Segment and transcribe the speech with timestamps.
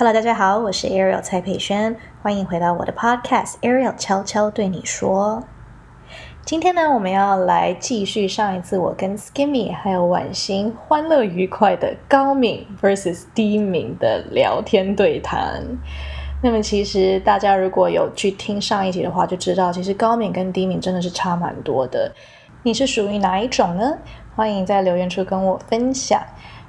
[0.00, 5.44] Hello，大家好，我是 Ariel 蔡佩轩，欢迎回到我的 Podcast Ariel 悄悄对你说。
[6.42, 15.62] 今天呢，我们要来继续上一次我跟 Skimmy 还有婉欣欢乐愉快的高敏 vs 低敏的聊天对谈。
[16.42, 22.10] 那么，其实大家如果有去听上一集的话，就知道其实高敏跟低敏真的是差蛮多的。
[22.62, 23.98] 你是属于哪一种呢？
[24.34, 26.22] 欢迎在留言处跟我分享。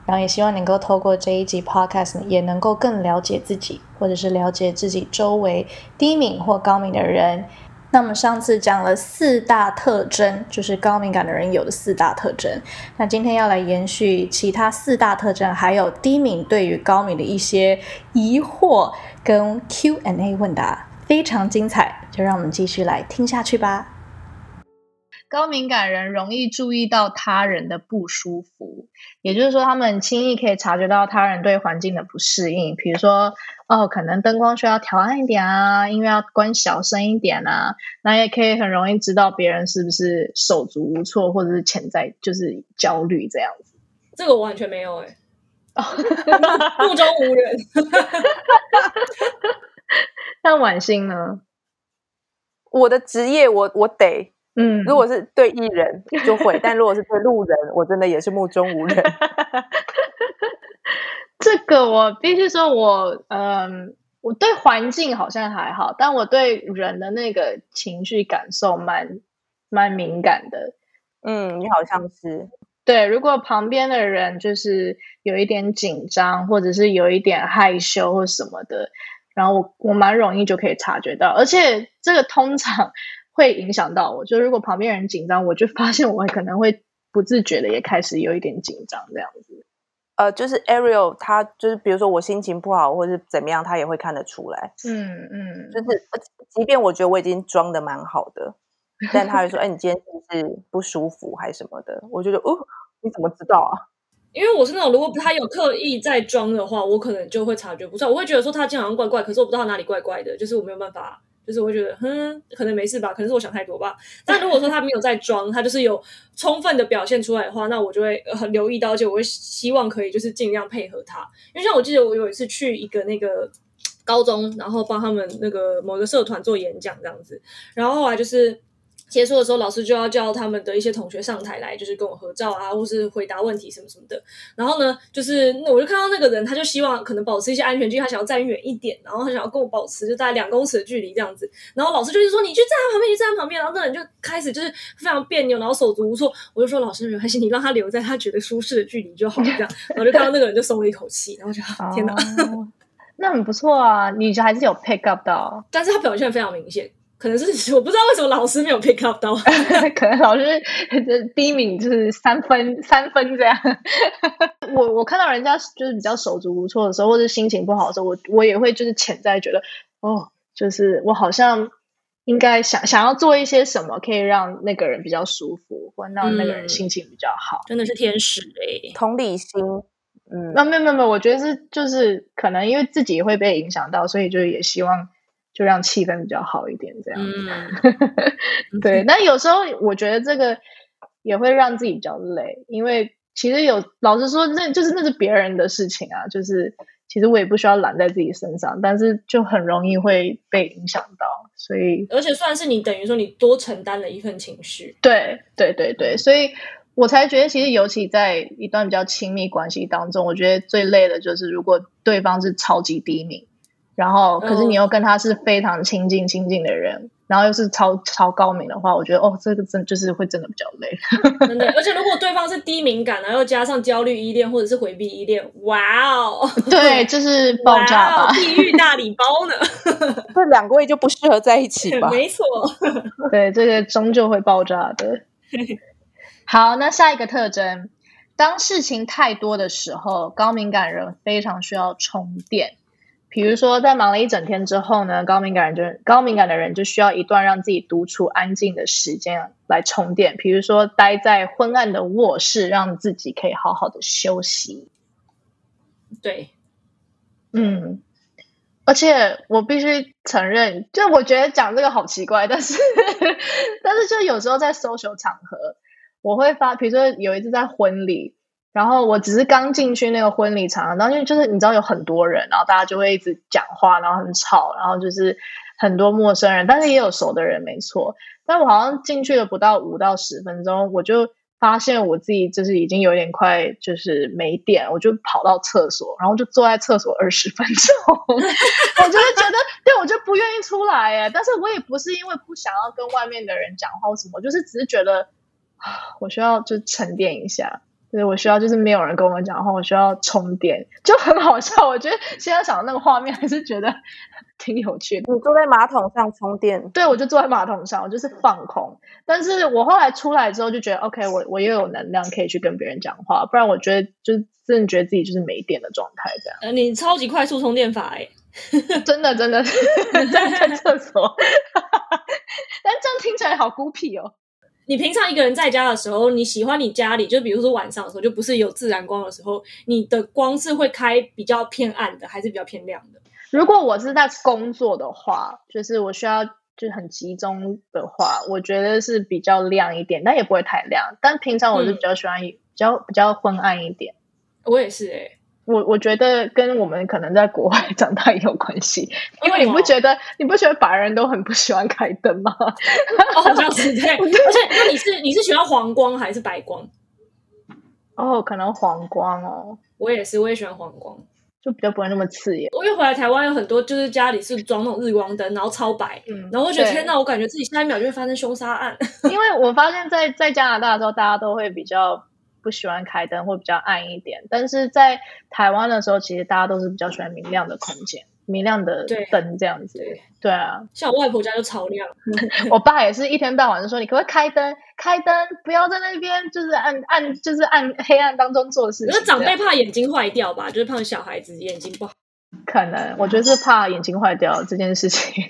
[0.06, 5.66] 然后也希望能够透过这一集 podcast 也能够更了解自己，或者是了解自己周围
[5.98, 7.46] 低敏或高敏的人。
[7.94, 12.50] 那么上次讲了四大特征，就是高敏感的人有的四大特征。
[12.96, 17.78] 那今天要来延续其他四大特征，还有低敏对于高敏的一些
[18.14, 23.90] 疑惑跟 Q&A 问答，非常精彩，就让我们继续来听下去吧。
[25.32, 28.90] 高敏感人容易注意到他人的不舒服，
[29.22, 33.34] 也就是说，他们轻易可以察觉到他人对环境的不适应，比如说，
[33.66, 43.76] 哦，可能灯光需要调暗一点啊，音乐要关小声一点啊，那也可以很容易知道别人是不是手足无措，或者是潜在就是焦虑这样子。
[44.18, 45.16] 这个我完全没有哎，
[46.86, 47.56] 目中无人。
[50.44, 51.40] 那婉欣呢？
[52.70, 54.34] 我的职业，我我得。
[54.56, 59.04] 嗯，如果是对艺人就会，但如果是对路人，我真的也是目中无人。
[61.40, 69.22] 这个我必须说，我嗯，我对环境好像还好，但我对人的那个情绪感受蛮
[69.70, 70.74] 蛮敏感的。
[71.24, 72.50] 嗯，你好像是
[72.84, 78.90] 对，如果旁边的人就是有一点紧张，或者是有一点害羞或什么的，
[79.34, 82.92] 然后我我蛮容易就可以察觉到，而且这个通常。
[83.34, 89.66] 会影响到我，就如果旁边人紧张，我就发现我可能会不自觉的也开始有一点紧张这样子。
[90.18, 94.74] 呃，就是 Ariel，他就是比如说我心情不好或者怎么样，他也会看得出来。
[94.88, 96.08] 嗯嗯，就是
[96.50, 98.54] 即便我觉得我已经装的蛮好的，
[99.14, 102.56] 但他会说：“哎，你今天是不是不舒服还是什么的？”我觉得哦，
[103.02, 103.90] 你怎么知道啊？
[104.34, 108.12] 因为我是那种如果他有刻意在装的话，我可能就会察觉不出来。
[108.12, 111.24] 我会觉得说他今天好像怪怪，可是我不知道哪里怪怪的，就是我没有办法。
[111.46, 113.96] 就是我觉得，哼，可能没事吧，可能是我想太多吧。
[114.26, 116.02] 但如果说他没有在装，他就是有
[116.36, 121.20] 充分的表现出来的话，那我就会很留意到，而且我会希望可以就是尽量配合他。
[121.54, 123.50] 因为像我记得我有一次去一个那个
[124.04, 127.42] 高中，然后帮他们那个某个社团做演讲这样子，
[127.76, 128.62] 然后后来就是。
[129.12, 134.24] 结束的时候，老师就要叫他们的一些同学上台来，就是跟我合照啊，或是回答问题什么什么的。
[134.56, 141.52] 然后呢，就是那我就看到那个人，他就希望可能保持一些安全距离，他想要站远一点，然后他想要跟我保持就大概两公尺的距离这样子。
[141.76, 143.60] 然后老师就是说，你去站他旁边，你站他旁边。
[143.60, 146.32] 然后那人就开始就是非常别扭，然后手足无措。
[146.54, 149.48] 我就说，老师没关系，你让他留在他觉得舒适的距离就好了。
[149.48, 151.62] 这样，然后就看到那个人就松了一口气，然后就
[151.94, 152.16] 天哪，
[153.18, 156.90] 那很不错啊，你还是有 pick up 到， 但是他表现非常明显。
[157.22, 157.46] 可能是
[157.76, 159.36] 我不知道为什么老师没有 pick up 到，
[159.96, 160.44] 可能老师
[161.36, 163.56] 第一名就是三分三分这样。
[164.74, 169.62] 我我看到人家就是比较手足无措的时候，或者心情不好的时候，我我也会就是潜在觉得
[170.00, 171.70] 哦，就是我好像
[172.26, 177.62] 应该想想要做一些什么，可以让那个人比较舒服，或让那个人心情比较好。
[177.68, 179.62] 真的是天使哎，同理心。
[180.34, 185.10] 嗯，那没有没有没有，我觉得是就是可能因为自己会被影响到，所以就也希望。
[185.54, 188.80] 就让气氛比较好一点，这样子。
[188.82, 190.58] 对，但有时候我觉得这个
[191.22, 196.28] 也会让自己比较累，因为其实有老实说，那就是那是别人的事情啊。
[196.30, 196.76] 就是
[197.08, 201.26] 其实我也不需要揽在自己身上，但是就很容易会被影响到。
[201.56, 204.96] 所以，而且算是你等于说你多承担了一份情绪。
[205.02, 206.50] 对对对对，所以
[206.96, 213.48] 我才觉得，其实尤其在一段比较亲密关系当中，我觉得最累的就是如果对方是超级低迷。
[214.02, 220.98] 然后，可是你又跟他是非常亲近、亲近的人，然后又是超超高明的话，我觉得哦，这个真就是会真的比较累。
[221.46, 225.80] 真的，而且如果对方是低敏感，然后加上焦虑依恋或者是回避依恋，哇
[226.16, 229.54] 哦， 对，就是爆炸吧，地狱大礼包呢。
[230.34, 232.10] 这两个位就不适合在一起吧？
[232.12, 232.44] 没错，
[233.30, 235.22] 对，这个终究会爆炸的。
[236.46, 237.88] 好，那下一个特征，
[238.36, 242.78] 当事情太多的时候，高敏感人非常需要充电。
[243.32, 250.36] 比如说，在忙了一整天之后呢，高敏感人就高敏感的人就需要一段让自己独处安静的时间来充电。
[250.38, 254.90] 比如说，待在昏暗的卧室，让自己可以好好的休息。
[256.22, 256.50] 对，
[257.54, 258.02] 嗯，
[258.84, 262.78] 而且我必须承认，就我觉得讲这个好奇怪，但是
[263.82, 265.78] 但是就有时候在 social 场合，
[266.22, 268.36] 我会发，比如说有一次在婚礼。
[268.74, 275.38] 然后我只是刚进去那个婚礼场，然后因为就是你知道有很多人，然后大家就会一直讲话，然后很吵，然后就是
[275.78, 278.16] 很多陌生人，但是也有熟的人，没错。
[278.46, 281.30] 但我好像进去了不到五到十分钟，我就
[281.60, 288.16] 发现我自己就是已经有点快就是没电，我就跑到厕所，然后就坐在厕所二十分钟。
[288.28, 295.28] 我就是觉得，对我就不愿意出来哎，但是我也不是因为不想要跟外面的人讲话什么，就是只是觉得，
[296.20, 297.82] 我需要就沉淀一下。
[298.12, 301.88] 对，我需要就是没有人跟我讲话，我需要充电，就很好笑。
[301.88, 303.94] 我觉得现在想到那个画面，还是觉得
[304.58, 305.34] 挺有趣的。
[305.34, 306.90] 你坐在马桶上充电？
[306.92, 309.00] 对，我就坐在马桶上，我就是放空。
[309.26, 314.34] 但是我后来出来之后就觉得，OK，我我又有能量可以去跟别人讲话，不然我觉得就
[314.66, 316.60] 真的觉得自己就是没电的状态这样。
[316.62, 318.28] 呃，你超级快速充电法哎，
[319.06, 319.64] 真的真的
[320.34, 321.36] 在在厕所，
[322.84, 324.34] 但这样听起来好孤僻哦。
[324.86, 333.22] 你平常一个人在家的时候，你喜欢你家里，就比如说晚上的时候，就不是有自然光的时候，你的光是会开比较偏暗的，还是比较偏亮的？
[333.52, 336.46] 如果我是在工作的话，就是我需要
[336.78, 341.18] 就很集中的话，我觉得是比较亮一点，但也不会太亮。
[341.22, 344.16] 但平常我是比较喜欢比较比较昏暗一点。
[344.64, 345.38] 我也是哎。
[345.66, 349.10] 我我觉得跟我们可能在国外长大也有关系，
[349.46, 352.56] 因为你不觉得你不觉得白人都很不喜欢开灯吗？
[353.36, 356.88] 好像是对，而且那你是你是喜欢黄光还是白光？
[358.16, 361.16] 哦，可能黄光哦，我也是，我也喜欢黄光，
[361.62, 362.70] 就比较不会那么刺眼。
[362.76, 368.98] 我又回来台湾，有很多就是家里是装那种日光灯，然后超白，嗯，然后我觉得天哪，我感觉自己下一秒就会发生凶杀案。
[369.32, 372.24] 因为我发现，在在加拿大的时候，大家都会比较。
[372.62, 375.20] 不喜欢开灯会比较暗一点，但是在
[375.50, 380.00] 台湾的时候，其实大家都是比较喜欢明亮的空间、明亮的灯这样子。
[380.40, 382.08] 对啊，像我外婆家就超亮，
[382.72, 384.76] 我爸也是一天到晚就说：“你可不可以开灯？
[384.98, 390.70] 开灯，不要在那边就是暗暗，就是暗黑暗当中做事。”可是长辈怕眼睛坏掉吧？
[390.70, 392.14] 就是怕小孩子眼睛不好。
[392.66, 395.44] 可能我觉得是怕眼睛坏掉这件事情。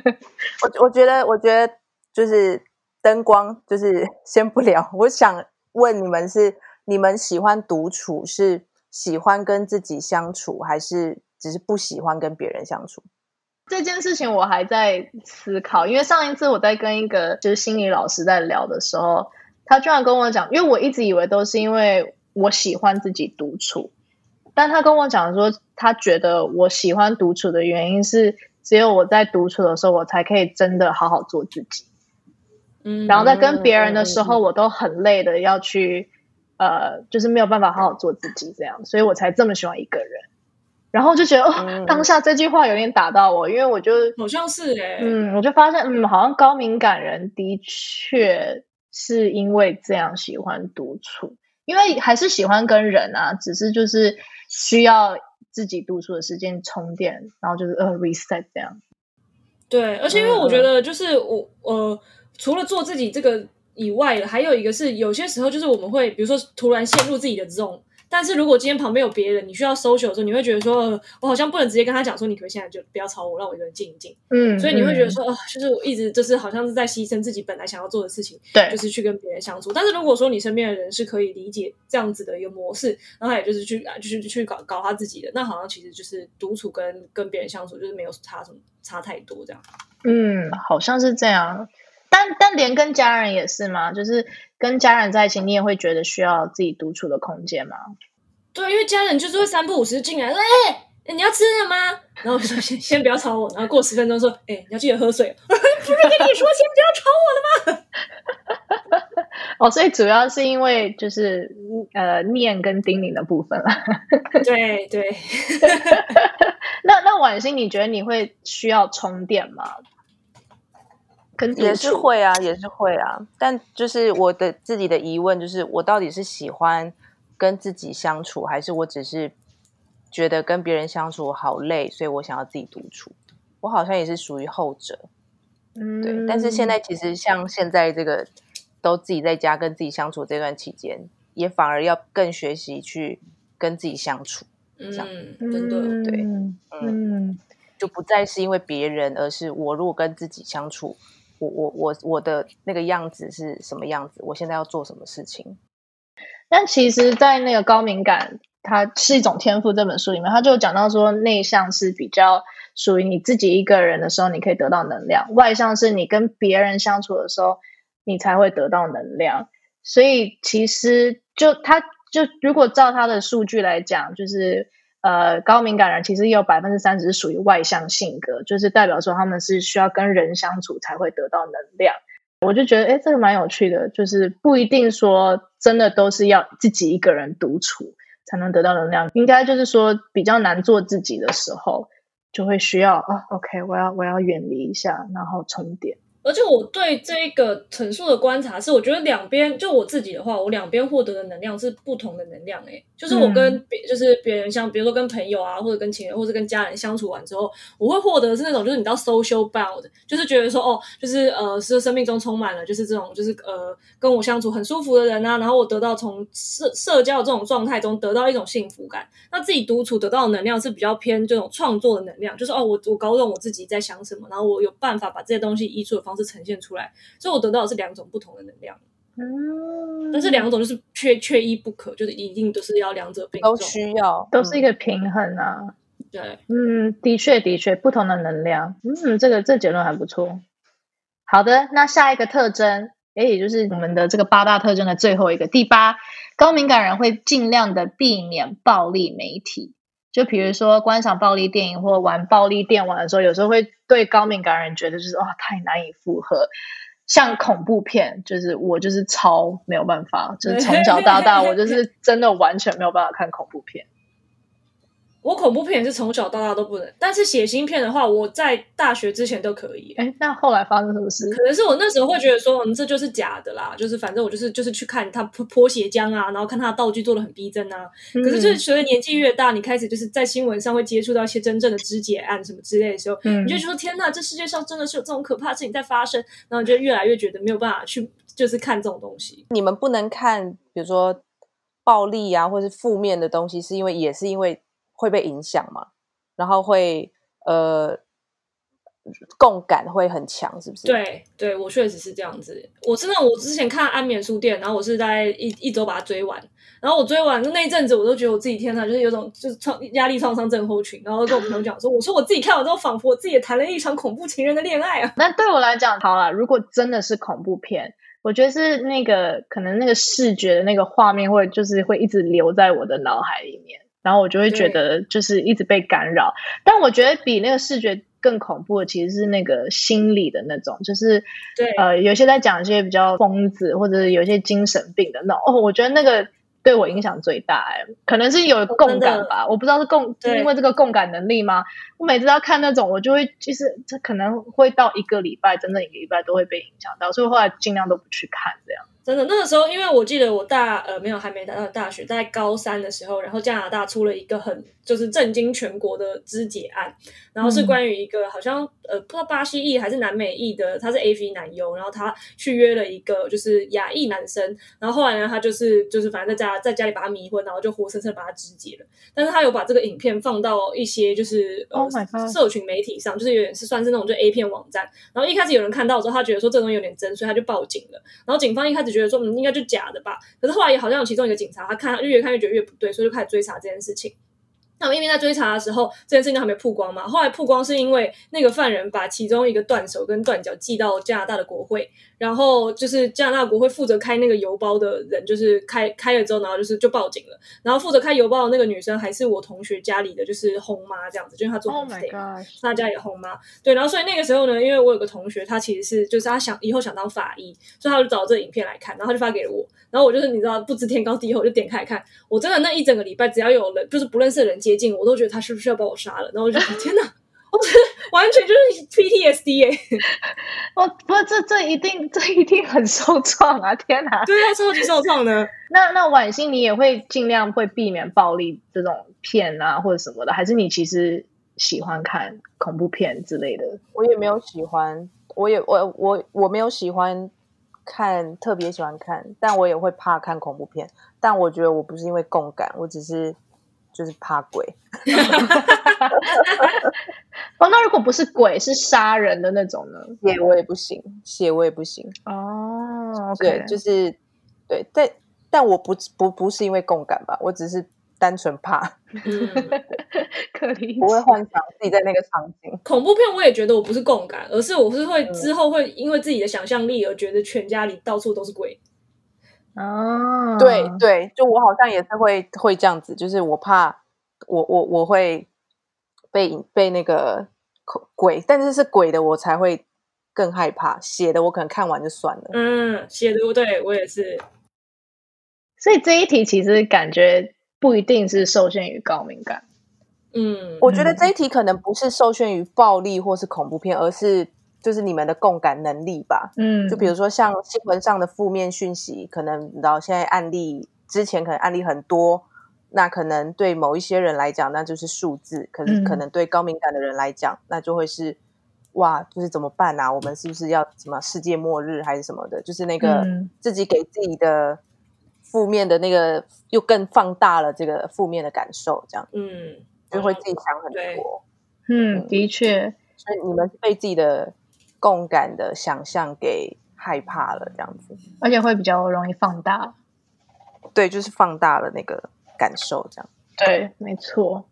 [0.62, 1.72] 我我觉得，我觉得
[2.14, 2.62] 就是
[3.02, 4.88] 灯光，就是先不聊。
[4.94, 5.44] 我想。
[5.76, 6.56] 问你们是
[6.86, 13.02] 你们喜欢独处，是喜欢跟自己相处，还是只是不喜欢跟别人相处？
[13.68, 19.30] 这件事情我还在思考，因为上一次我在跟一个就是心理老师在聊的时候，
[19.64, 23.90] 他居然跟我讲，因为我一直以为都是因为我喜欢自己独处，
[24.54, 31.85] 但他跟我讲说，他觉得我喜欢独处的原因是，只有我在独处的时候，我才可以真的好好做自己。
[33.08, 36.08] 然后在跟别人的时候，我都很累的要去，
[36.56, 40.10] 呃，就是没有办法好好做自己这样，所以我才这么喜欢一个人。
[40.92, 48.62] 然后就觉得，哦， 当下这句话有点打到我，因为我就好像是哎，嗯，我就发现，嗯，好像高敏感人的确
[48.92, 51.34] 是因为这样喜欢独处，
[51.64, 54.16] 因为还是喜欢跟人啊，只是就是
[54.48, 55.18] 需要
[55.50, 58.80] 自己独处的时间充电，然后就是呃 reset 这样。
[59.68, 61.98] 对，而且因为我觉得就是我呃。
[62.38, 67.82] 除了做自己这个以外，还有一个是有些时候就是我们会，比如说突然陷入自己的这种。
[68.08, 74.14] 但是如果今天旁边有别人，你需要 social 的时候，你会觉得说，我好像不能直接跟他讲说，你可以现在就不要吵我，让我一个人静一静。
[74.30, 79.72] 嗯，所以你会觉得说，哦，就是我一直就是好像是在牺牲自己本来想要做的事情，对，就是去跟别人相处。
[79.72, 89.60] 但是如果说你身边的人是可以理解这样子的一个模式，然后也就是去就是去搞搞他自己的，那好像其实就是独处跟跟别人相处就是没有差什么差太多这样。
[90.04, 91.68] 嗯，好像是这样。
[92.16, 93.92] 但但连跟家人也是吗？
[93.92, 94.26] 就是
[94.58, 97.76] 跟家人在一起，你也会觉得需要自己独处的空间吗？
[98.54, 100.38] 对，因为家人就是会三不五时进来，说
[101.04, 107.84] ：“哎，你要吃了吗？”然后我说：“先先不要吵我。”然后过十分钟说：“哎，你要记得喝水。”不是跟你说先不要吵我了吗？
[109.60, 111.54] 哦，所以主要是因为就是
[111.92, 113.66] 呃念跟叮咛的部分了。
[114.42, 115.14] 对对。
[116.82, 119.76] 那那婉欣，你觉得你会需要充电吗？
[121.56, 126.92] 也是会啊，也是会啊，但就是我的自己的疑问就是，我到底是喜欢
[127.36, 129.32] 跟自己相处，还是我只是
[130.10, 133.12] 觉得跟别人相处好累，所以我想要自己独处？
[133.60, 134.98] 我好像也是属于后者，
[135.74, 136.26] 嗯，对。
[136.26, 138.26] 但是现在其实像现在这个
[138.80, 143.20] 都自己在家跟自己相处这段期间，也反而要更学习去
[143.58, 144.46] 跟自己相处，
[144.78, 144.90] 嗯，
[145.38, 146.24] 真的，对，
[146.80, 147.38] 嗯，
[147.76, 150.96] 就不再是因为别人，而是我如果跟自己相处。
[151.38, 154.22] 我我我我的那个样子是什么样子？
[154.24, 155.58] 我现在要做什么事情？
[156.48, 167.58] 但其实，在那个高敏感，它是一种天赋这本书里面，他就讲到说，内向是比较属于你自己一个人的时候，你可以得到能量；外向是你跟别人相处的时候，
[168.04, 169.48] 你才会得到能量。
[169.82, 174.70] 所以，其实就他就如果照他的数据来讲，就是
[175.06, 181.94] 呃高敏感人其实有百分之三十是属于外向性格，就是代表说他们是需要跟人相处才会得到能量。
[182.40, 187.94] 我就觉得哎，这个蛮有趣的，就是不一定说真的都是要自己一个人独处
[188.26, 191.88] 才能得到能量，应该就是说比较难做自己的时候，
[192.32, 195.98] 就会需要啊，OK，我要我要远离一下，然后充电。
[196.26, 202.60] 而且我对这个陈述的观察是，我觉得两边就我自己的话，我两边获得的能量是不同的能量。
[202.64, 219.06] 诶，就是我跟别就是别人像，比如说跟朋友啊，或者跟情人，或者跟家人相处完之后，我会获得是那种就是你知道 social bound，就是觉得说哦，就是呃是生命中充满了就是这种就是呃跟我相处很舒服的人啊，然后我得到从社社交这种状态中得到一种幸福感。
[219.30, 226.15] 那自己独处得到的能量是比较偏这种创作的能量，就是哦我我搞懂我自己在想什么，然后我有办法把这些东西移出的方。
[226.16, 228.78] 是呈现出来，所以我得到的是两种不同的能量。
[229.18, 235.74] 嗯，但是两种就是缺缺一不可，就是一定都是要两者并都需要，都是一个平衡啊。
[236.12, 240.40] 对，嗯，的确的确，不同的能量，嗯，这个这结论还不错。
[241.24, 245.96] 好的，那下一个特征，哎，也就是我们的这个八大特征的最后一个，第八，
[246.36, 249.74] 高敏感人会尽量的避免暴力媒体。
[250.16, 256.48] 就比如说观赏暴力电影或玩暴力电玩的时候，有时候会对高敏感人觉得就是哇太难以负荷。
[257.06, 263.84] 像恐怖片，就是我就是超没有办法，就是从小到大我就是真的完全没有办法看恐怖片。
[265.26, 269.92] 我恐怖片也是从小到大都不能，但是血腥片的话，我在大学之前都可以。
[269.98, 271.28] 哎，那后来发生什么事？
[271.30, 277.90] 可能是我那时候会觉得说，嗯，这就是假的啦，就是反正我就是就是去看他泼泼血浆啊，然后看他的道具做的很逼真啊。
[278.14, 289.44] 可是就是随着年纪越大，你开始就是在新闻上会接触到一些真正的肢解案什么之类的时候，你就说天哪，这世界上真的是有这种可怕的事情在发生，然后就越来越觉得没有办法去就是看这种东西。
[289.50, 291.20] 你们不能看，比如说
[291.82, 294.60] 暴力啊，或是负面的东西，是因为也是因为
[294.96, 295.88] 会被影响嘛？
[296.34, 297.12] 然后会
[297.46, 297.98] 呃
[299.38, 300.86] 共感会很强，是不是？
[300.88, 302.68] 对，对我确实是这样子。
[302.88, 306.42] 我真的，我之前看《安眠书店》，然后我是在一一周把它追完。
[306.80, 311.00] 然后我追完那一阵子，我都觉得我自己天呐，就是有种就是创压力创伤症候群。
[311.04, 323.80] 然后跟我朋友讲说：“我说我自己看完之后，仿佛我自己也谈了一场恐怖情人的恋爱啊。”那对我来讲，好了，如果真的是恐怖片，我觉得是那个可能那个视觉的那个画面会就是会一直留在我的脑海里面。
[324.06, 326.32] 然后我就会觉得就是一直被干扰，
[326.62, 331.24] 但我觉得比那个视觉更恐怖的其实是那个心理的那种，就是
[331.56, 336.28] 对呃，有些在讲一些比较疯子或者有一些精神病的那种哦，我觉得那个
[336.62, 341.64] 对我影响最大哎，可能是有共感吧，我不知道是共因为这个共感能力吗？
[341.98, 348.84] 我每次要看那种，我就会其实这可能会到一个礼拜，整整一个礼拜都会被影响到，所以后来尽量都不去看这样。
[349.06, 356.92] 真的，那个时候，因为我记得我大呃没有还没达到大学，在高三的时候，然后加拿大出了一个很就是震惊全国的肢解案，
[357.32, 371.88] 然后是关于一个好像呃不知道巴西裔还是南美裔的，他是 A V 男优，然后他去约了一个就是亚裔男生，然后后来呢他就是就是反正在家在家里把他迷昏，然后就活生生把他肢解了，但是他有把这个影片放到一些就是呃
[372.28, 374.82] 社群媒体上，就是有点是算是那种就 A 片网站，
[375.12, 378.95] 然后一开始有人看到之后，他觉得说这东西有点真，所以他就报警了，然后警方一开始。
[378.96, 384.14] 觉得说嗯应该就假的吧，可是后来也好像有其中一个警察，他看他越看越觉得越不对，所以就开始追查这件事情。
[384.78, 387.06] 那我们一边在追查的时候，这件事情都还没曝光嘛。
[387.06, 391.90] 后来曝光是因为那个犯人把其中一个断手跟断脚寄到加拿大的国会。
[392.18, 397.38] 然后就是加拿大国会负责开那个邮包的人，就是开开了之后，然后就是就报警了。
[397.62, 402.10] 然后负责开邮包的那个女生还是我同学家里的，就是红妈这样子，就是她做 stay，
[402.62, 403.38] 她家里红妈。
[403.62, 409.66] 对，然后所以那个时候呢，因为我有个同学，他其实是就是他想以后想当法医，所以他就找这影片来看，然后他就发给了我。
[409.90, 412.02] 然后我就是你知道不知天高地厚，就点开来看。
[412.30, 416.30] 我真的那一整个礼拜，只要有人就是不认识的人接近我，都觉得他是不是要把我杀了。
[416.34, 417.02] 然后我就 天哪！
[418.12, 419.78] 完全就是 PTSD 哎！
[420.74, 423.74] 哦，不，这这一定 这一定很受创啊！
[423.74, 425.48] 天哪，对啊，超级受创的。
[425.70, 431.24] 那那婉欣，你也会尽量会避免暴力这种片啊，或者什么的，还是你其实
[431.56, 433.64] 喜欢看恐怖片之类的？
[433.94, 437.30] 我也没有喜欢，我也我我我没有喜欢
[437.86, 440.90] 看，特别喜欢看，但我也会怕看恐怖片。
[441.20, 443.34] 但我觉得我不是因为共感，我只是。
[443.96, 444.62] 就是怕鬼，
[447.58, 449.98] 哦，那如果不是鬼，是杀人的那种呢？
[450.22, 452.06] 血我也不行，血我也不行。
[452.26, 454.14] 哦，对，就是
[454.68, 455.08] 对，但
[455.48, 457.86] 但我不不不是因为共感吧，我只是
[458.18, 458.80] 单纯怕，
[460.52, 462.78] 可以不会幻想自己在那个场景。
[462.84, 468.78] 恐怖片我也觉得我不是共感，而是我是会之后会因为自己的想象力而觉得全家里到处都是鬼。
[469.76, 474.02] 哦，对对，就我好像也是会会这样子，就是我怕
[474.46, 475.46] 我我我会
[476.32, 477.46] 被被那个
[478.14, 479.84] 鬼，但是是鬼的我才会
[480.32, 482.44] 更害怕，写的我可能看完就算了。
[482.52, 484.40] 嗯，写的对我也是。
[485.78, 489.64] 所以这一题其实感觉不一定是受限于高敏感。
[490.32, 494.48] 嗯，我觉得这一题可能不是受限于暴力或是恐怖片，而是
[494.86, 496.52] 就是你们的共感能力吧。
[496.56, 502.44] 嗯，就比如说像新闻上的负面讯息，可能你知道现在案例之前可能案例很多，
[502.90, 508.36] 那可能对某一些人来讲那就是数字，可是可能对高敏感的人来讲，那就会是
[508.92, 510.12] 哇，就是怎么办啊？
[510.12, 512.62] 我们是不是要什么世界末日还是什么的？
[512.62, 513.26] 就是那个
[513.58, 514.78] 自己给自己的
[515.42, 519.84] 负面的那个又更放大了这个负面的感受，这样嗯。
[520.08, 521.42] 就会自己想很多，
[521.88, 524.52] 嗯，的确，所以你们被自己的
[524.98, 529.94] 共感的想象给害怕了，这样子，而且会比较容易放大，
[530.94, 534.68] 对，就是放大了那个感受，这样，对，没错，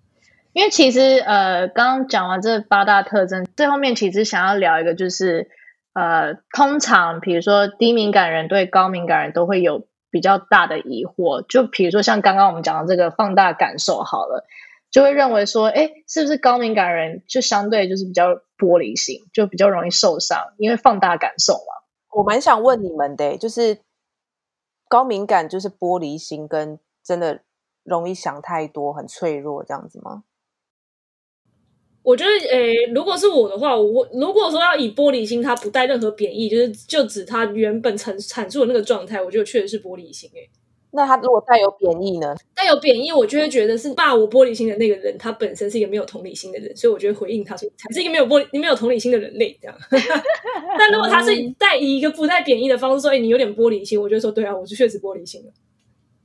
[0.52, 5.48] 因为其实呃，刚刚讲完这八大特征，最后面其实想要聊一个，就是
[5.92, 14.46] 呃，通常比如说低敏感人对高敏感人都会有比较大的疑惑，就比如说像刚刚我们讲的这个放大感受，好了。
[14.94, 21.82] 就会认为说，哎，是不是高敏感人就相对就是比较玻璃心，就比较容易受伤，因为放大感受嘛。
[22.12, 23.78] 我蛮想问你们的，就是
[24.88, 27.40] 高敏感就是玻璃心，跟真的
[27.82, 30.22] 容易想太多，很脆弱这样子吗？
[32.04, 40.48] 我觉得，诶，如果是我的话，我如果说要以玻璃心，它不带任何贬义，就是就指它原本阐阐述的那个状态，我觉得确实是玻璃心，诶。
[40.94, 42.34] 那他如果带有贬义呢？
[42.54, 49.76] 带有贬义，我就会觉得是霸我玻璃心的那个人，他本身是一个没有同理心的人，所以我就会回应他说，才是一个没有玻璃、没有同理心的人类这样。
[50.78, 55.52] 但如果他是带以一个不带贬义的方式说，哎，你有点玻璃心，我就说，对啊，我是确实玻璃心了。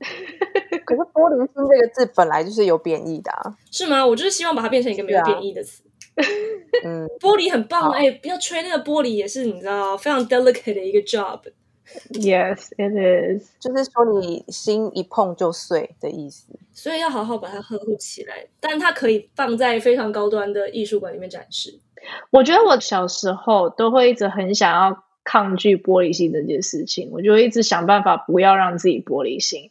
[0.00, 4.06] 可是玻璃心这个字本来就是有贬义的啊，是吗？
[4.06, 5.82] 我就是希望把它变成一个没有贬义的词。
[6.84, 11.40] 嗯，玻璃很棒，哎，不要吹那个玻璃，也是你知道非常 delicate 的一个 job。
[12.10, 13.50] Yes, it is。
[13.58, 18.46] 就是说，你心一碰就碎的意思，所以要好好把它呵护起来。
[18.60, 21.78] 但它可以放在非常高端的艺术馆里面展示。
[22.30, 29.70] 我觉得我小时候都会一直很想要抗拒玻璃心这件事情，我就一直想办法不要让自己玻璃心。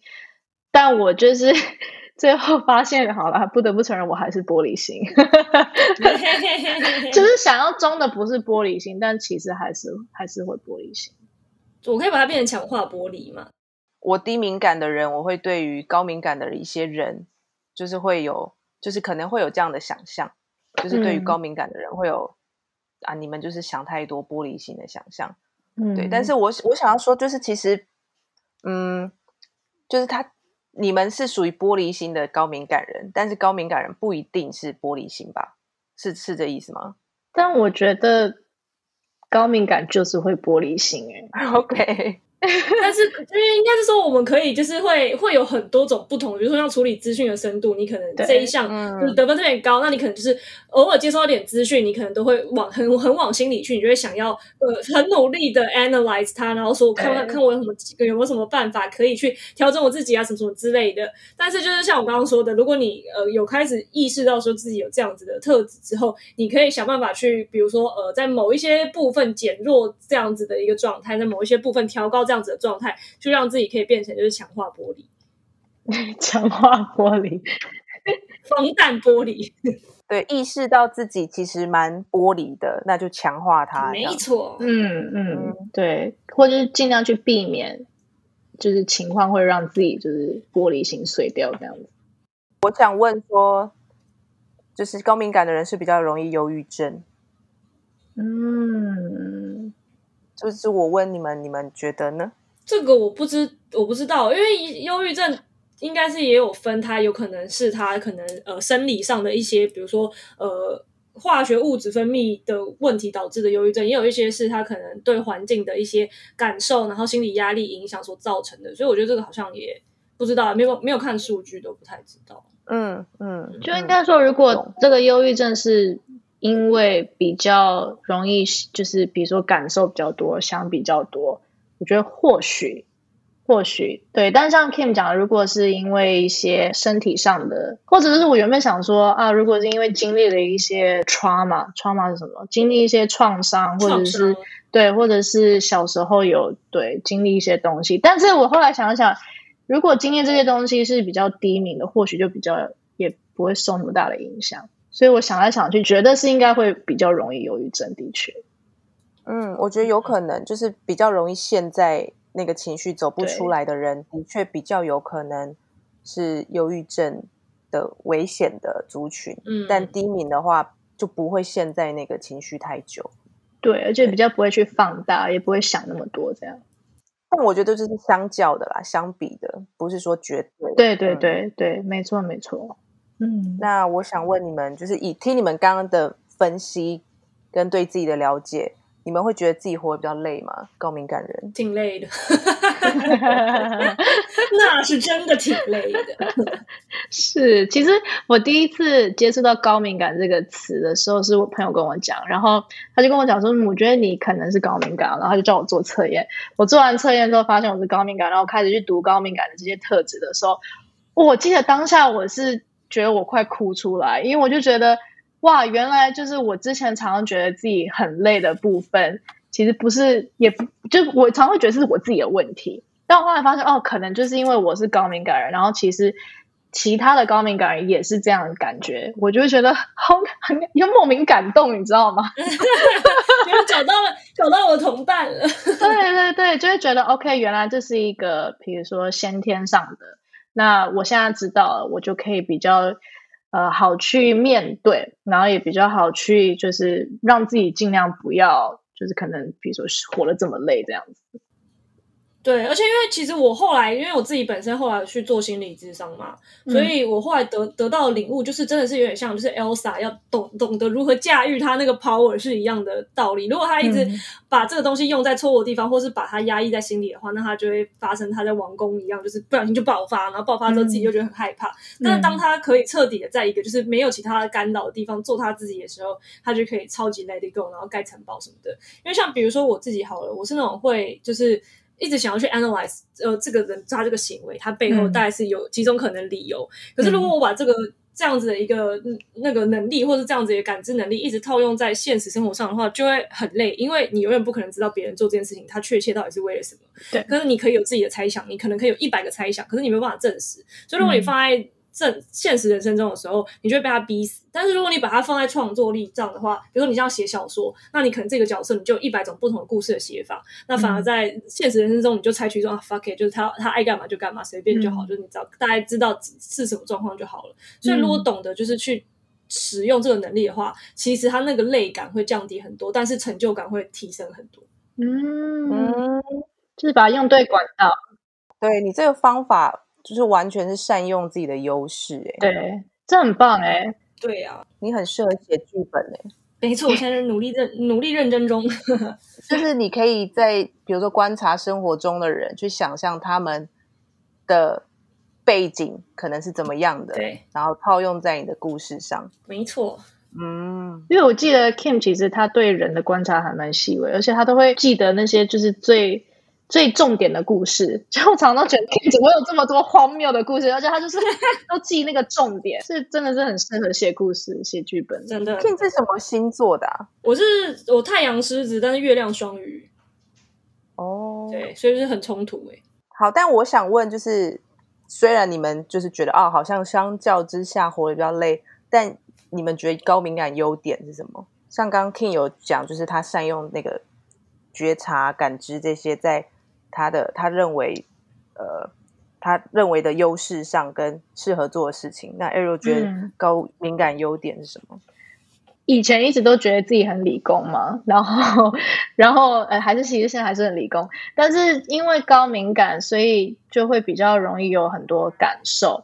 [0.72, 1.52] 但我就是
[2.16, 5.02] 最后发现，好了，不得不承认，我还是玻璃心。
[7.12, 11.14] 就是想要装的不是玻璃心，但其实还是还是会玻璃心。
[11.86, 13.50] 我可以把它变成强化玻璃吗？
[14.02, 17.28] 我低敏感的人，我会对于高敏感的一些人，
[17.74, 20.32] 就是会有，就是可能会有这样的想象，
[20.82, 22.36] 就是对于高敏感的人会有
[23.02, 25.36] 啊，你们就是想太多玻璃心的想象，
[25.76, 26.08] 嗯，对。
[26.08, 27.88] 但是我我想要说，就是其实，
[28.64, 29.12] 嗯，
[29.88, 30.34] 就是他
[30.72, 35.58] 你们是属于玻璃心的高敏感人，但是高敏感人不一定是玻璃心吧？
[35.98, 36.96] 是是这意思吗？
[37.34, 38.44] 但我觉得。
[39.30, 42.20] 高敏感就是会玻璃心哎， OK。
[42.82, 48.66] 但是，因为应该是说，我们可以就是会会有很多种不同，比如说要处理资讯的深度，你可能这一项
[49.02, 50.38] 就是得分特别高，那你可能就是
[50.70, 61.12] 偶尔接收到点资讯，你可能都会往很很往心里去，你就会想要呃很努力的 analyze 它，然后说我看看看我有什么有没有什么办法可以去调整我自己啊什么什么之类的。
[61.36, 72.26] 但是就是像我刚刚说的，如果你呃有开始意识到说自己有这样子的特质之后，你可以想办法去，比如说呃在某一些部分减弱这样子的一个状态，在某一些部分调高。
[72.30, 75.06] 这样子的状态，就让自己可以变成就是强化玻璃，
[76.22, 77.42] 强化玻璃，
[78.44, 79.52] 防弹玻璃。
[80.08, 83.90] 对，意识到自己其实蛮玻璃的，那就强化它。
[83.90, 87.88] 没错，嗯嗯，对，或者是尽量去避免，
[88.60, 91.90] 就是情况会让自己就是玻璃心碎掉这样子。
[92.62, 93.72] 我想问说，
[94.76, 97.02] 就是高敏感的人是比较容易忧郁症？
[98.16, 99.49] 嗯。
[100.42, 102.32] 就是我问你们，你们觉得呢？
[102.66, 105.38] 这个我不知，我不知道，因为忧郁症
[105.80, 118.76] 应该是也有分，它有可能是它可能呃生理上的一些，比如说呃化学物质分泌的问题导致的忧郁症，也有一些是它可能对环境的一些感受，然后心理压力影响所造成的。
[118.76, 119.82] 所以我觉得这个好像也
[120.16, 122.46] 不知道，没有没有看数据都不太知道。
[122.66, 126.00] 嗯嗯，就应该说，如果这个忧郁症是。
[126.40, 131.42] 因为比较容易，就是比如说感受比较多，想比较多，
[131.78, 132.86] 我觉得或许
[133.46, 134.32] 或许对。
[134.32, 142.48] 但是像 Kim 讲的，如果是因为一些身体上的，或者是我原本想说啊，如果是因为经历了一些 trauma，trauma 是什么？
[142.50, 144.38] 经历一些创伤，或者是
[144.72, 149.16] 对，或者是小时候有对经历一些东西，但是我后来想想，
[149.66, 154.70] 如果经历这些东西是比较低迷的，或许就比较也不会受那么大的影响。
[154.92, 158.34] 所以我想来想去，觉得是应该会比较容易忧郁症，的确。
[159.26, 165.56] 嗯，我觉得有可能，就是比较容易陷在那个情绪走不出来的人，的确比较有可能
[166.04, 167.22] 是忧郁症
[167.70, 169.38] 的危险的族群。
[169.46, 173.12] 嗯，但低敏的话就不会陷在那个情绪太久。
[173.62, 176.60] 对，而且比较不会去放大，也不会想那么多这样。
[177.30, 180.74] 但我觉得这是相较的啦，相比的，不是说绝对。
[180.76, 182.78] 对对对对，没错没错。
[183.20, 187.02] 嗯，那我想问你们，就是以听你们刚刚的分析
[187.52, 188.74] 跟对自己的了解。
[189.06, 190.70] 你们会觉得自己活得比较累吗？
[190.78, 192.08] 高敏感人挺累的，
[194.52, 196.00] 那是真的挺累的。
[197.10, 197.90] 是，其实
[198.28, 206.28] 我第一次接触到高敏感这个词的时候，是我朋友跟我讲，然后他就跟我讲说：“我觉得你可能是高敏感。”然后他就叫我做测验。
[206.56, 210.60] 我做完测验之后，发现我是高敏感，然后开始去读高敏感的这些特质的时候，
[211.16, 214.98] 我记得当下我是觉得我快哭出来，因为我就觉得。
[215.42, 219.22] 哇，原来就是我之前常常觉得自己很累的部分，
[219.52, 222.84] 其实不是，也不就我常会觉得是我自己的问题。
[223.08, 226.14] 但我后来发现，哦，可能就是因为我是高敏感人，然后其实
[226.74, 232.24] 其他的高敏感人也是这样的感觉，我就会觉得好 很又莫名感动，你知道吗？
[233.48, 235.48] 因为找到了找到我同伴了。
[235.64, 240.19] 对对对，就会觉得 OK，原来这是一个，比如说先天上的。
[240.60, 242.96] 那我现在知道了，我就可以比较。
[243.52, 251.42] 呃，好去面对，然后也比较好去，就是让自己尽量不要，就是可能，比如说活得这么累这样子。
[252.42, 256.36] 对，而且因为其实我后来，因为我自己本身后来去做心理智商嘛，
[256.68, 263.48] 所以我后来得得到的领悟，就是真的是有点像，就是 Elsa 要懂懂得如何驾驭他那个 power 是一样的道理。
[263.48, 264.08] 如果他一直
[264.48, 271.70] 把这个东西用在错误的地方，或是把它压抑在心里的话，那他就会发生他在王宫一样，就是不小心就爆发，然后爆发之后自己就觉得很害怕。
[272.02, 278.72] 但是当他可以彻底的在一个就是没有其他的干扰的地方做他自己的时候，他就可以超级 let it go，然后盖城堡什么的。
[279.04, 281.62] 因为像比如说我自己好了，我是那种会就是。
[282.00, 286.68] 一直想要去 analyze，呃，这个人他这个行为，他背后大概是有几种可能理由。
[286.96, 287.74] 可是如果我把这个
[288.16, 289.02] 这样子的一个
[289.36, 296.82] 那个能力，或者这样子的感知能力，一直套用在现实生活上的话，就会很累，因为你永远不可能知道别人做这件事情，他确切到底是为了什么。
[297.12, 297.24] 对。
[297.24, 300.60] 可是你可以有自己的猜想，你可能可以有一百个猜想，可是你没有办法证实。
[300.88, 304.46] 所以如果你放在正现实人生中的时候，你就会被他逼死。
[304.52, 310.44] 但是如果你把它放在创作力这样的话，比如说你这样写小说，那你可能这个角色你就一百种不同的故事的写法。
[310.68, 317.56] 那反而在现实人生中，你就采取一种 fuck it，就是他他爱干嘛就干嘛，随便就好，就是你知道大概知道是什么状况就好了。
[317.82, 319.06] 所以如果懂得就是去
[319.48, 324.64] 使用这个能力的话，其实他那个累感会降低很多，但是成就感会提升很多。
[324.98, 326.22] 嗯，
[326.76, 327.92] 就是把它用对管道。
[328.60, 329.86] 对你这个方法。
[330.04, 336.32] 就是完全是善用自己的优势，哎，对，这很棒，哎，对啊，你很适合写剧本，哎，
[336.62, 338.64] 没错，我现在努力认努力认真中，
[339.50, 343.68] 就是你可以在比如说观察生活中的人，去想象他们
[344.48, 344.84] 的
[345.44, 350.00] 背景可能是怎么样的，对，然后套用在你的故事上，没错，
[350.40, 356.26] 嗯，因为我记得 Kim 其实他对人的观察还蛮细微，而且他都会记得那些就是最。
[356.70, 361.18] 最重点的故事， 就我常常觉得怎么有这么多荒谬的故事，而且他就是
[361.68, 365.26] 都记那个重点，是真的是很适合写故事、写剧本。
[365.26, 366.88] 真的，，King 是什么星座的？
[367.24, 367.44] 我是
[367.88, 369.90] 我太阳狮子，但是月亮双鱼。
[370.96, 372.84] 哦，对，所以是很冲突诶。
[373.08, 374.62] 好，但我想问，就是
[375.08, 379.18] 虽然你们就是觉得哦，好像相较之下活得比较累，但
[379.50, 381.48] 你们觉得高敏感优点是什么？
[381.68, 384.02] 像刚刚 King 有讲，就是他善用那个
[384.72, 386.46] 觉察、感知这些在。
[386.92, 388.06] 他的他认为，
[388.56, 388.90] 呃，
[389.40, 395.00] 他认为的优势上跟适合做的事情，那 Ariel 觉得高敏感优点是什么？
[395.86, 398.74] 以前一直都觉得自己很理工嘛，然后，
[399.16, 406.04] 然后，呃，还是其实现在还是很理工，但是因为高敏感，所以就会比较容易有很多感受，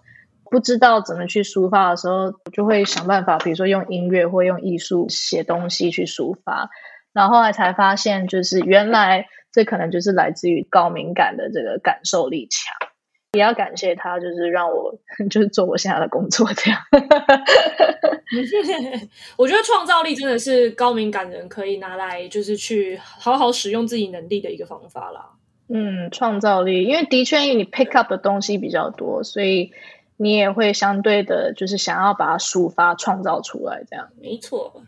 [0.50, 6.71] 不知道怎么去抒发的时候，就会想办法，比如说用音乐或用艺术写东西去抒发，
[7.13, 9.28] 然后后来才发现，就是原来。
[9.55, 12.75] 这可能就是来自于高敏感的这个感受力强，
[13.31, 14.99] 也要感谢他，就是让我
[15.31, 16.81] 就是做我现在的工作这样。
[19.37, 25.29] 我觉得创造力真的是高敏感人可以拿来就是去好好使用自己能力的一个方法啦。
[25.69, 29.71] 嗯，创造力，因为的确你 pick up 的东西比较多，所以
[30.17, 34.09] 你也会相对的，就是想要把它抒发、创造出来这样。
[34.21, 34.83] 没错。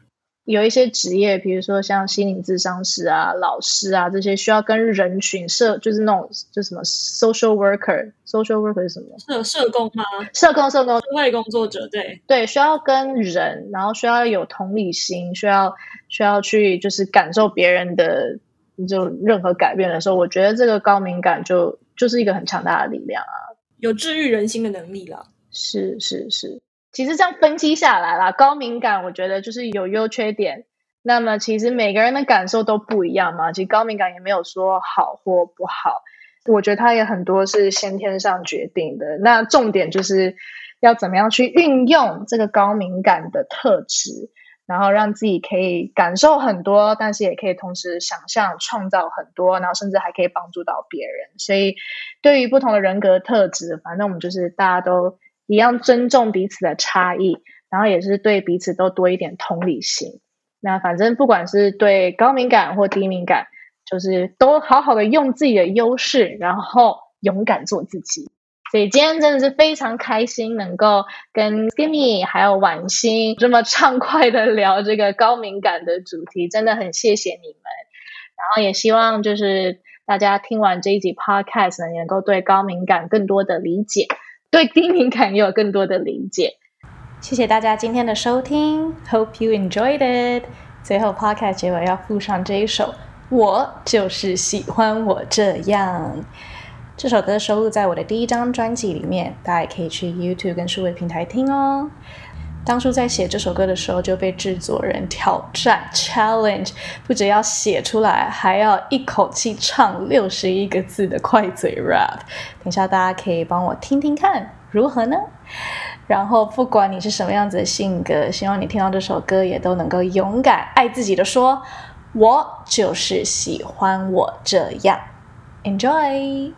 [0.48, 9.08] 有一些职业，比如说像心理咨商师啊、老师啊这些，需要跟人群社，就是那种就什么 social worker，social worker 是什么？
[9.20, 10.06] 社社工吗？
[10.34, 15.76] 社工、社工、社会工作者，对对，需要跟人，然后需要有同理心，需要
[16.08, 18.40] 需要去就是感受别人的
[18.88, 25.28] 就任何改变的时候，我觉得这个高敏感就就是一个很强大的力量啊，有治愈人心的能力了。
[25.52, 26.62] 是是是。
[26.98, 30.66] 其实这样分析下来啦，高敏感我觉得就是有优缺点。
[31.04, 36.02] 那么其实每个人的感受都不一样嘛，其实高敏感也没有说好或不好。
[36.48, 39.20] 我觉得它也很多是先天上决定的。
[39.20, 40.38] 那重点就是
[40.80, 44.32] 要怎么样去运用这个高敏感的特质，
[44.66, 51.38] 然后让自己可以感受很多，但是也可以同时想象创造很多，然后甚至还可以帮助到别人。
[51.38, 51.76] 所以
[52.24, 55.20] 对于不同的人格特质，反正我们就是大家都。
[55.48, 57.40] 一样尊重彼此的差异，
[57.72, 60.20] 然后也是对彼此都多一点同理心。
[60.60, 63.48] 那反正不管是对高敏感或低敏感，
[63.86, 68.30] 就是都好好的用自己的优势，然后勇敢做自己。
[68.70, 77.64] 所以今天真的是非常开心，能够跟 Jimmy 还有婉欣这么畅快的聊这个高敏感的主题，真的很谢谢你们。
[78.36, 84.08] 然后也希望就是大家听完这一集 Podcast 呢，能够对高敏感更多的理解。
[84.50, 86.54] 对低敏感也有更多的理解。
[87.20, 90.46] 谢谢大家今天的收听，Hope you enjoyed it。
[90.84, 92.86] 最后，Podcast 结尾要附上这一首
[93.30, 96.16] 《我就是喜欢我这样》。
[96.96, 101.92] 这首歌收录在我的第一张专辑里面，大家也可以去 YouTube 跟数位平台听哦。
[102.68, 106.72] 当初在写这首歌的时候，就被制作人挑战 challenge，
[107.06, 112.20] 不只要写出来，还要一口气唱六十一个字的快嘴 rap。
[112.62, 115.16] 等下大家可以帮我听听看，如何呢？
[116.08, 121.62] 然后不管你是什么样子的性格，希望你听到这首歌也都能够勇敢爱自己的说，
[122.14, 125.00] 我就是喜欢我这样。
[125.64, 126.52] Enjoy。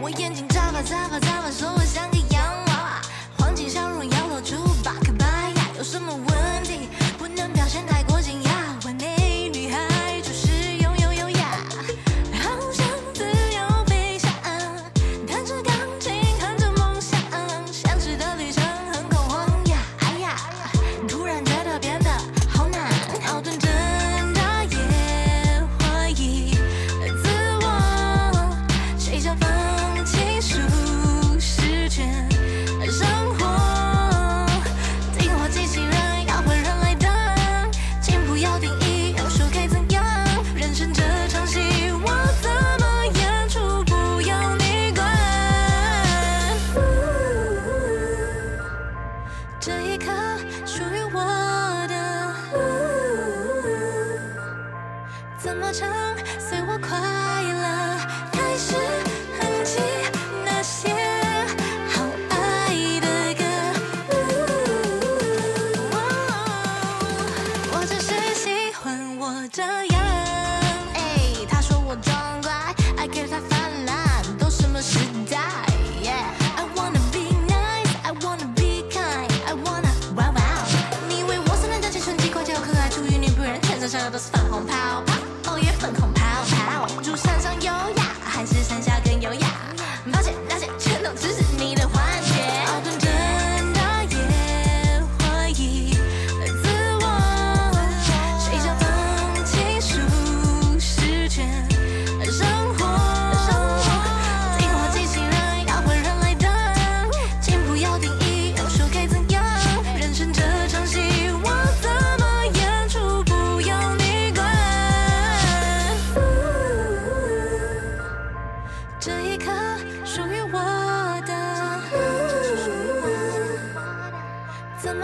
[0.00, 1.79] 我眼睛眨巴眨巴眨巴，说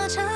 [0.08, 0.35] 长